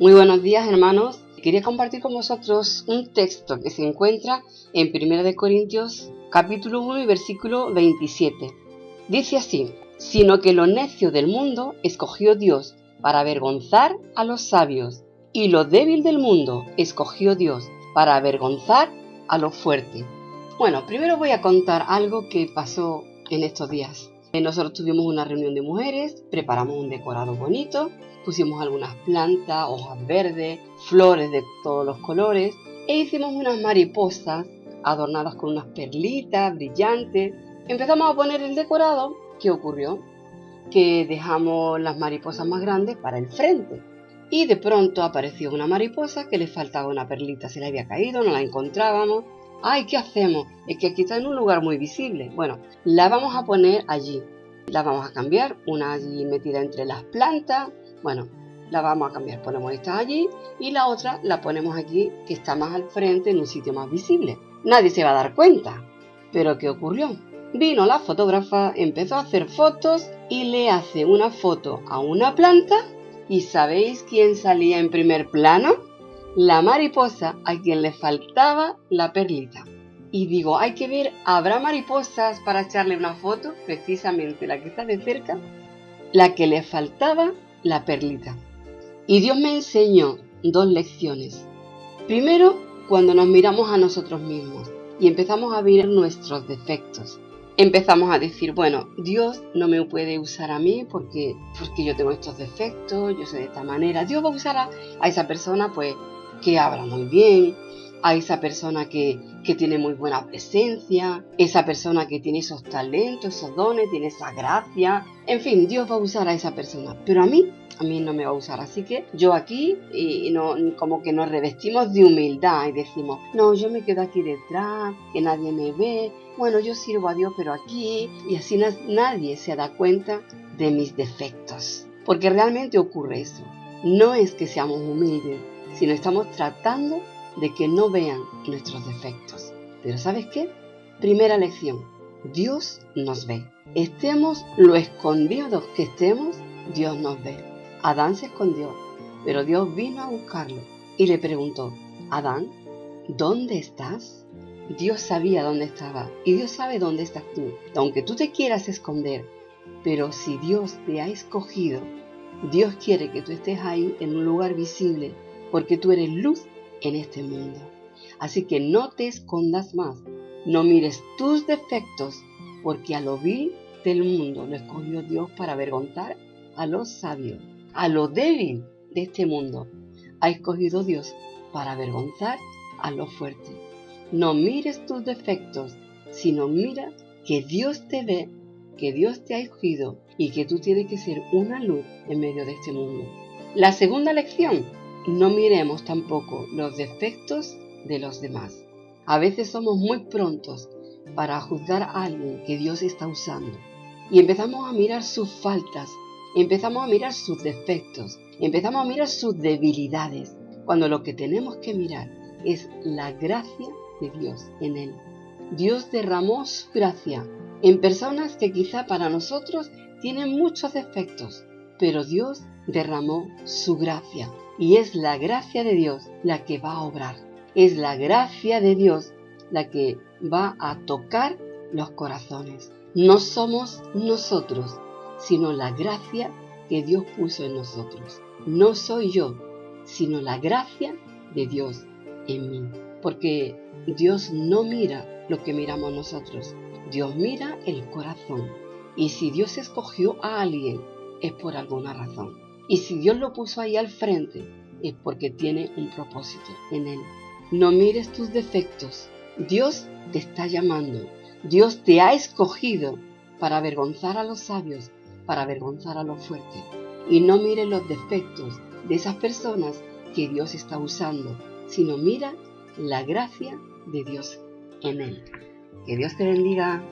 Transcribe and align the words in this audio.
Muy 0.00 0.14
buenos 0.14 0.42
días 0.42 0.66
hermanos. 0.66 1.20
Quería 1.42 1.62
compartir 1.62 2.00
con 2.00 2.14
vosotros 2.14 2.84
un 2.86 3.12
texto 3.12 3.60
que 3.60 3.68
se 3.68 3.86
encuentra 3.86 4.42
en 4.72 4.90
1 4.90 5.36
Corintios 5.36 6.10
capítulo 6.30 6.80
1 6.80 7.02
y 7.02 7.06
versículo 7.06 7.72
27. 7.74 8.54
Dice 9.08 9.36
así, 9.36 9.74
sino 9.98 10.40
que 10.40 10.54
lo 10.54 10.66
necio 10.66 11.10
del 11.10 11.26
mundo 11.26 11.74
escogió 11.82 12.34
Dios 12.36 12.74
para 13.02 13.20
avergonzar 13.20 13.96
a 14.16 14.24
los 14.24 14.40
sabios, 14.40 15.02
y 15.32 15.48
lo 15.48 15.64
débil 15.64 16.02
del 16.02 16.18
mundo 16.18 16.64
escogió 16.78 17.36
Dios 17.36 17.68
para 17.94 18.16
avergonzar 18.16 18.90
a 19.28 19.36
lo 19.36 19.50
fuerte. 19.50 20.06
Bueno, 20.58 20.86
primero 20.86 21.18
voy 21.18 21.30
a 21.30 21.42
contar 21.42 21.84
algo 21.86 22.28
que 22.30 22.50
pasó 22.54 23.04
en 23.30 23.42
estos 23.42 23.68
días. 23.68 24.11
Nosotros 24.40 24.72
tuvimos 24.72 25.04
una 25.04 25.26
reunión 25.26 25.54
de 25.54 25.60
mujeres, 25.60 26.24
preparamos 26.30 26.76
un 26.78 26.88
decorado 26.88 27.34
bonito, 27.34 27.90
pusimos 28.24 28.62
algunas 28.62 28.94
plantas, 29.04 29.66
hojas 29.68 30.06
verdes, 30.06 30.58
flores 30.88 31.30
de 31.30 31.42
todos 31.62 31.84
los 31.84 31.98
colores 31.98 32.54
e 32.88 32.96
hicimos 32.96 33.34
unas 33.34 33.60
mariposas 33.60 34.46
adornadas 34.84 35.34
con 35.34 35.50
unas 35.50 35.66
perlitas 35.66 36.54
brillantes. 36.54 37.34
Empezamos 37.68 38.10
a 38.10 38.14
poner 38.14 38.40
el 38.40 38.54
decorado. 38.54 39.14
¿Qué 39.38 39.50
ocurrió? 39.50 39.98
Que 40.70 41.06
dejamos 41.06 41.78
las 41.78 41.98
mariposas 41.98 42.46
más 42.46 42.62
grandes 42.62 42.96
para 42.96 43.18
el 43.18 43.28
frente. 43.28 43.82
Y 44.30 44.46
de 44.46 44.56
pronto 44.56 45.02
apareció 45.02 45.52
una 45.52 45.66
mariposa 45.66 46.28
que 46.28 46.38
le 46.38 46.46
faltaba 46.46 46.88
una 46.88 47.06
perlita, 47.06 47.50
se 47.50 47.60
le 47.60 47.66
había 47.66 47.86
caído, 47.86 48.22
no 48.22 48.32
la 48.32 48.40
encontrábamos. 48.40 49.24
¡Ay, 49.62 49.86
qué 49.86 49.96
hacemos! 49.96 50.46
Es 50.66 50.78
que 50.78 50.88
aquí 50.88 51.02
está 51.02 51.16
en 51.16 51.26
un 51.26 51.36
lugar 51.36 51.62
muy 51.62 51.78
visible. 51.78 52.30
Bueno, 52.34 52.58
la 52.84 53.08
vamos 53.08 53.34
a 53.36 53.44
poner 53.44 53.84
allí. 53.88 54.22
La 54.66 54.82
vamos 54.82 55.08
a 55.08 55.12
cambiar, 55.12 55.56
una 55.66 55.92
allí 55.92 56.24
metida 56.24 56.60
entre 56.60 56.84
las 56.84 57.02
plantas, 57.04 57.70
bueno, 58.02 58.28
la 58.70 58.80
vamos 58.80 59.10
a 59.10 59.12
cambiar, 59.12 59.42
ponemos 59.42 59.72
esta 59.72 59.98
allí 59.98 60.28
y 60.58 60.70
la 60.70 60.86
otra 60.86 61.20
la 61.22 61.40
ponemos 61.40 61.76
aquí 61.76 62.10
que 62.26 62.34
está 62.34 62.56
más 62.56 62.74
al 62.74 62.88
frente 62.88 63.30
en 63.30 63.38
un 63.38 63.46
sitio 63.46 63.72
más 63.72 63.90
visible. 63.90 64.38
Nadie 64.64 64.90
se 64.90 65.04
va 65.04 65.10
a 65.10 65.14
dar 65.14 65.34
cuenta. 65.34 65.84
Pero 66.32 66.56
¿qué 66.56 66.70
ocurrió? 66.70 67.10
Vino 67.52 67.84
la 67.84 67.98
fotógrafa, 67.98 68.72
empezó 68.74 69.16
a 69.16 69.20
hacer 69.20 69.48
fotos 69.48 70.08
y 70.30 70.44
le 70.44 70.70
hace 70.70 71.04
una 71.04 71.30
foto 71.30 71.82
a 71.88 71.98
una 71.98 72.34
planta 72.34 72.76
y 73.28 73.42
¿sabéis 73.42 74.04
quién 74.08 74.36
salía 74.36 74.78
en 74.78 74.90
primer 74.90 75.28
plano? 75.28 75.74
La 76.34 76.62
mariposa 76.62 77.36
a 77.44 77.60
quien 77.60 77.82
le 77.82 77.92
faltaba 77.92 78.78
la 78.88 79.12
perlita. 79.12 79.66
Y 80.10 80.28
digo, 80.28 80.58
hay 80.58 80.72
que 80.72 80.88
ver, 80.88 81.12
¿habrá 81.26 81.60
mariposas 81.60 82.40
para 82.40 82.62
echarle 82.62 82.96
una 82.96 83.12
foto? 83.12 83.52
Precisamente 83.66 84.46
la 84.46 84.58
que 84.58 84.70
está 84.70 84.86
de 84.86 84.98
cerca. 84.98 85.38
La 86.14 86.34
que 86.34 86.46
le 86.46 86.62
faltaba 86.62 87.32
la 87.62 87.84
perlita. 87.84 88.34
Y 89.06 89.20
Dios 89.20 89.36
me 89.36 89.56
enseñó 89.56 90.16
dos 90.42 90.66
lecciones. 90.68 91.46
Primero, 92.06 92.56
cuando 92.88 93.14
nos 93.14 93.26
miramos 93.26 93.68
a 93.68 93.76
nosotros 93.76 94.18
mismos 94.22 94.70
y 94.98 95.08
empezamos 95.08 95.54
a 95.54 95.60
ver 95.60 95.86
nuestros 95.86 96.48
defectos. 96.48 97.20
Empezamos 97.58 98.10
a 98.10 98.18
decir, 98.18 98.52
bueno, 98.52 98.88
Dios 98.96 99.42
no 99.54 99.68
me 99.68 99.84
puede 99.84 100.18
usar 100.18 100.50
a 100.50 100.58
mí 100.58 100.86
porque, 100.90 101.36
porque 101.58 101.84
yo 101.84 101.94
tengo 101.94 102.10
estos 102.10 102.38
defectos, 102.38 103.18
yo 103.18 103.26
soy 103.26 103.40
de 103.40 103.44
esta 103.46 103.62
manera. 103.64 104.06
Dios 104.06 104.24
va 104.24 104.30
a 104.30 104.32
usar 104.32 104.56
a, 104.56 104.70
a 104.98 105.08
esa 105.08 105.28
persona 105.28 105.70
pues 105.74 105.94
que 106.40 106.58
habla 106.58 106.84
muy 106.84 107.04
bien, 107.04 107.54
a 108.02 108.14
esa 108.14 108.40
persona 108.40 108.88
que, 108.88 109.20
que 109.44 109.54
tiene 109.54 109.78
muy 109.78 109.94
buena 109.94 110.26
presencia, 110.26 111.24
esa 111.38 111.64
persona 111.64 112.06
que 112.06 112.20
tiene 112.20 112.40
esos 112.40 112.62
talentos, 112.64 113.36
esos 113.36 113.54
dones, 113.54 113.90
tiene 113.90 114.08
esa 114.08 114.32
gracia. 114.32 115.06
En 115.26 115.40
fin, 115.40 115.68
Dios 115.68 115.90
va 115.90 115.94
a 115.94 115.98
usar 115.98 116.28
a 116.28 116.34
esa 116.34 116.54
persona, 116.54 116.96
pero 117.06 117.22
a 117.22 117.26
mí, 117.26 117.48
a 117.78 117.84
mí 117.84 118.00
no 118.00 118.12
me 118.12 118.24
va 118.24 118.30
a 118.30 118.34
usar. 118.34 118.60
Así 118.60 118.82
que 118.82 119.04
yo 119.12 119.32
aquí, 119.32 119.78
y, 119.92 120.30
no, 120.30 120.54
como 120.76 121.02
que 121.02 121.12
nos 121.12 121.30
revestimos 121.30 121.92
de 121.92 122.04
humildad 122.04 122.68
y 122.68 122.72
decimos, 122.72 123.20
no, 123.34 123.54
yo 123.54 123.70
me 123.70 123.82
quedo 123.82 124.02
aquí 124.02 124.22
detrás, 124.22 124.94
que 125.12 125.20
nadie 125.20 125.52
me 125.52 125.72
ve. 125.72 126.12
Bueno, 126.36 126.58
yo 126.58 126.74
sirvo 126.74 127.08
a 127.08 127.14
Dios, 127.14 127.32
pero 127.36 127.52
aquí, 127.52 128.10
y 128.28 128.36
así 128.36 128.60
nadie 128.88 129.36
se 129.36 129.54
da 129.54 129.70
cuenta 129.70 130.22
de 130.58 130.70
mis 130.72 130.96
defectos. 130.96 131.86
Porque 132.04 132.30
realmente 132.30 132.78
ocurre 132.78 133.20
eso. 133.20 133.44
No 133.84 134.14
es 134.14 134.34
que 134.34 134.46
seamos 134.46 134.80
humildes, 134.80 135.40
sino 135.74 135.92
estamos 135.92 136.30
tratando 136.32 137.00
de 137.36 137.54
que 137.54 137.68
no 137.68 137.90
vean 137.90 138.20
nuestros 138.46 138.86
defectos. 138.86 139.52
Pero 139.82 139.98
¿sabes 139.98 140.26
qué? 140.26 140.50
Primera 141.00 141.38
lección, 141.38 141.84
Dios 142.32 142.80
nos 142.94 143.26
ve. 143.26 143.44
Estemos 143.74 144.44
lo 144.56 144.76
escondidos 144.76 145.64
que 145.76 145.84
estemos, 145.84 146.36
Dios 146.74 146.96
nos 146.98 147.22
ve. 147.22 147.36
Adán 147.82 148.14
se 148.14 148.26
escondió, 148.26 148.72
pero 149.24 149.44
Dios 149.44 149.74
vino 149.74 150.02
a 150.02 150.08
buscarlo 150.08 150.60
y 150.96 151.06
le 151.06 151.18
preguntó, 151.18 151.72
Adán, 152.10 152.50
¿dónde 153.08 153.58
estás? 153.58 154.24
Dios 154.78 155.00
sabía 155.00 155.42
dónde 155.42 155.64
estaba 155.64 156.10
y 156.24 156.34
Dios 156.34 156.50
sabe 156.50 156.78
dónde 156.78 157.02
estás 157.02 157.24
tú. 157.34 157.52
Aunque 157.74 158.02
tú 158.02 158.14
te 158.14 158.30
quieras 158.30 158.68
esconder, 158.68 159.26
pero 159.82 160.12
si 160.12 160.38
Dios 160.38 160.78
te 160.86 161.00
ha 161.00 161.08
escogido, 161.08 161.80
Dios 162.50 162.76
quiere 162.76 163.10
que 163.10 163.22
tú 163.22 163.32
estés 163.32 163.60
ahí 163.60 163.96
en 164.00 164.16
un 164.16 164.24
lugar 164.24 164.54
visible, 164.54 165.14
porque 165.52 165.76
tú 165.76 165.92
eres 165.92 166.08
luz 166.08 166.46
en 166.80 166.96
este 166.96 167.22
mundo. 167.22 167.60
Así 168.18 168.44
que 168.44 168.58
no 168.58 168.90
te 168.90 169.06
escondas 169.06 169.74
más, 169.74 170.02
no 170.44 170.64
mires 170.64 171.00
tus 171.18 171.46
defectos, 171.46 172.20
porque 172.64 172.96
a 172.96 173.00
lo 173.00 173.18
vil 173.18 173.52
del 173.84 174.02
mundo 174.02 174.46
lo 174.46 174.56
escogió 174.56 175.02
Dios 175.02 175.30
para 175.36 175.52
avergonzar 175.52 176.16
a 176.56 176.66
los 176.66 176.88
sabios, 176.88 177.38
a 177.74 177.88
lo 177.88 178.08
débil 178.08 178.64
de 178.90 179.02
este 179.02 179.26
mundo. 179.26 179.68
Ha 180.20 180.30
escogido 180.30 180.82
Dios 180.82 181.14
para 181.52 181.72
avergonzar 181.72 182.38
a 182.78 182.90
lo 182.90 183.06
fuerte. 183.06 183.50
No 184.10 184.34
mires 184.34 184.84
tus 184.86 185.04
defectos, 185.04 185.76
sino 186.10 186.48
mira 186.48 186.92
que 187.24 187.42
Dios 187.42 187.88
te 187.88 188.04
ve, 188.04 188.28
que 188.76 188.92
Dios 188.92 189.24
te 189.24 189.34
ha 189.34 189.38
escogido 189.38 189.98
y 190.16 190.30
que 190.30 190.44
tú 190.44 190.58
tienes 190.58 190.86
que 190.86 190.98
ser 190.98 191.22
una 191.32 191.62
luz 191.62 191.84
en 192.08 192.20
medio 192.20 192.44
de 192.44 192.52
este 192.52 192.72
mundo. 192.72 193.04
La 193.54 193.72
segunda 193.72 194.12
lección, 194.12 194.64
no 195.06 195.30
miremos 195.30 195.84
tampoco 195.84 196.46
los 196.52 196.76
defectos 196.76 197.56
de 197.86 197.98
los 197.98 198.20
demás. 198.20 198.64
A 199.04 199.18
veces 199.18 199.50
somos 199.50 199.76
muy 199.76 200.04
prontos 200.04 200.68
para 201.16 201.40
juzgar 201.40 201.82
a 201.82 202.04
alguien 202.04 202.44
que 202.46 202.56
Dios 202.56 202.82
está 202.82 203.08
usando 203.08 203.58
y 204.10 204.20
empezamos 204.20 204.68
a 204.68 204.72
mirar 204.72 205.02
sus 205.02 205.28
faltas, 205.28 205.88
empezamos 206.36 206.84
a 206.84 206.86
mirar 206.86 207.12
sus 207.12 207.42
defectos, 207.42 208.18
empezamos 208.38 208.82
a 208.82 208.88
mirar 208.88 209.08
sus 209.08 209.36
debilidades, 209.38 210.36
cuando 210.64 210.86
lo 210.88 211.02
que 211.02 211.14
tenemos 211.14 211.56
que 211.56 211.74
mirar 211.74 212.08
es 212.44 212.68
la 212.84 213.10
gracia 213.12 213.68
de 214.00 214.10
Dios 214.10 214.46
en 214.60 214.76
él. 214.76 214.94
Dios 215.56 215.90
derramó 215.90 216.46
su 216.46 216.70
gracia 216.72 217.26
en 217.62 217.80
personas 217.80 218.36
que 218.36 218.52
quizá 218.52 218.86
para 218.86 219.08
nosotros 219.08 219.70
tienen 220.00 220.38
muchos 220.38 220.72
defectos, 220.72 221.44
pero 221.78 222.04
Dios 222.04 222.42
derramó 222.66 223.28
su 223.44 223.76
gracia 223.76 224.30
y 224.58 224.76
es 224.76 224.94
la 224.94 225.18
gracia 225.18 225.64
de 225.64 225.74
Dios 225.74 226.08
la 226.22 226.44
que 226.44 226.58
va 226.58 226.72
a 226.72 226.82
obrar. 226.82 227.16
Es 227.54 227.76
la 227.76 227.96
gracia 227.96 228.60
de 228.60 228.74
Dios 228.74 229.12
la 229.50 229.68
que 229.70 229.98
va 230.22 230.56
a 230.58 230.78
tocar 230.86 231.38
los 231.72 231.90
corazones. 231.90 232.72
No 232.94 233.18
somos 233.18 233.82
nosotros, 233.94 234.78
sino 235.18 235.52
la 235.52 235.70
gracia 235.70 236.30
que 236.68 236.82
Dios 236.82 237.04
puso 237.16 237.44
en 237.44 237.54
nosotros. 237.54 238.20
No 238.46 238.74
soy 238.74 239.10
yo, 239.10 239.36
sino 239.84 240.20
la 240.20 240.38
gracia 240.38 240.94
de 241.34 241.46
Dios 241.46 241.84
en 242.26 242.50
mí. 242.50 242.70
Porque 243.02 243.56
Dios 243.86 244.30
no 244.32 244.62
mira 244.62 245.26
lo 245.28 245.42
que 245.42 245.52
miramos 245.52 245.92
nosotros. 245.92 246.54
Dios 246.90 247.14
mira 247.16 247.58
el 247.66 247.88
corazón. 247.90 248.50
Y 248.96 249.08
si 249.08 249.30
Dios 249.30 249.58
escogió 249.58 250.22
a 250.22 250.40
alguien, 250.40 250.82
es 251.20 251.32
por 251.32 251.56
alguna 251.56 251.94
razón. 251.94 252.41
Y 252.68 252.78
si 252.78 252.98
Dios 252.98 253.16
lo 253.18 253.32
puso 253.32 253.60
ahí 253.60 253.76
al 253.76 253.88
frente, 253.88 254.44
es 254.82 254.94
porque 255.02 255.30
tiene 255.30 255.70
un 255.76 255.90
propósito 255.90 256.50
en 256.70 256.88
él. 256.88 257.00
No 257.50 257.70
mires 257.70 258.12
tus 258.12 258.32
defectos. 258.32 259.08
Dios 259.36 259.86
te 260.12 260.18
está 260.18 260.46
llamando. 260.46 261.08
Dios 261.42 261.82
te 261.82 262.00
ha 262.00 262.12
escogido 262.14 262.98
para 263.38 263.56
avergonzar 263.56 264.16
a 264.16 264.24
los 264.24 264.40
sabios, 264.40 264.90
para 265.26 265.42
avergonzar 265.42 265.98
a 265.98 266.04
los 266.04 266.24
fuertes. 266.24 266.62
Y 267.10 267.20
no 267.20 267.38
mires 267.38 267.66
los 267.66 267.86
defectos 267.88 268.60
de 268.88 268.94
esas 268.94 269.16
personas 269.16 269.82
que 270.14 270.28
Dios 270.28 270.54
está 270.54 270.78
usando, 270.78 271.36
sino 271.66 271.96
mira 271.96 272.34
la 272.78 273.02
gracia 273.02 273.58
de 273.86 274.04
Dios 274.04 274.38
en 274.82 275.00
él. 275.00 275.24
Que 275.86 275.96
Dios 275.96 276.16
te 276.16 276.24
bendiga. 276.24 276.82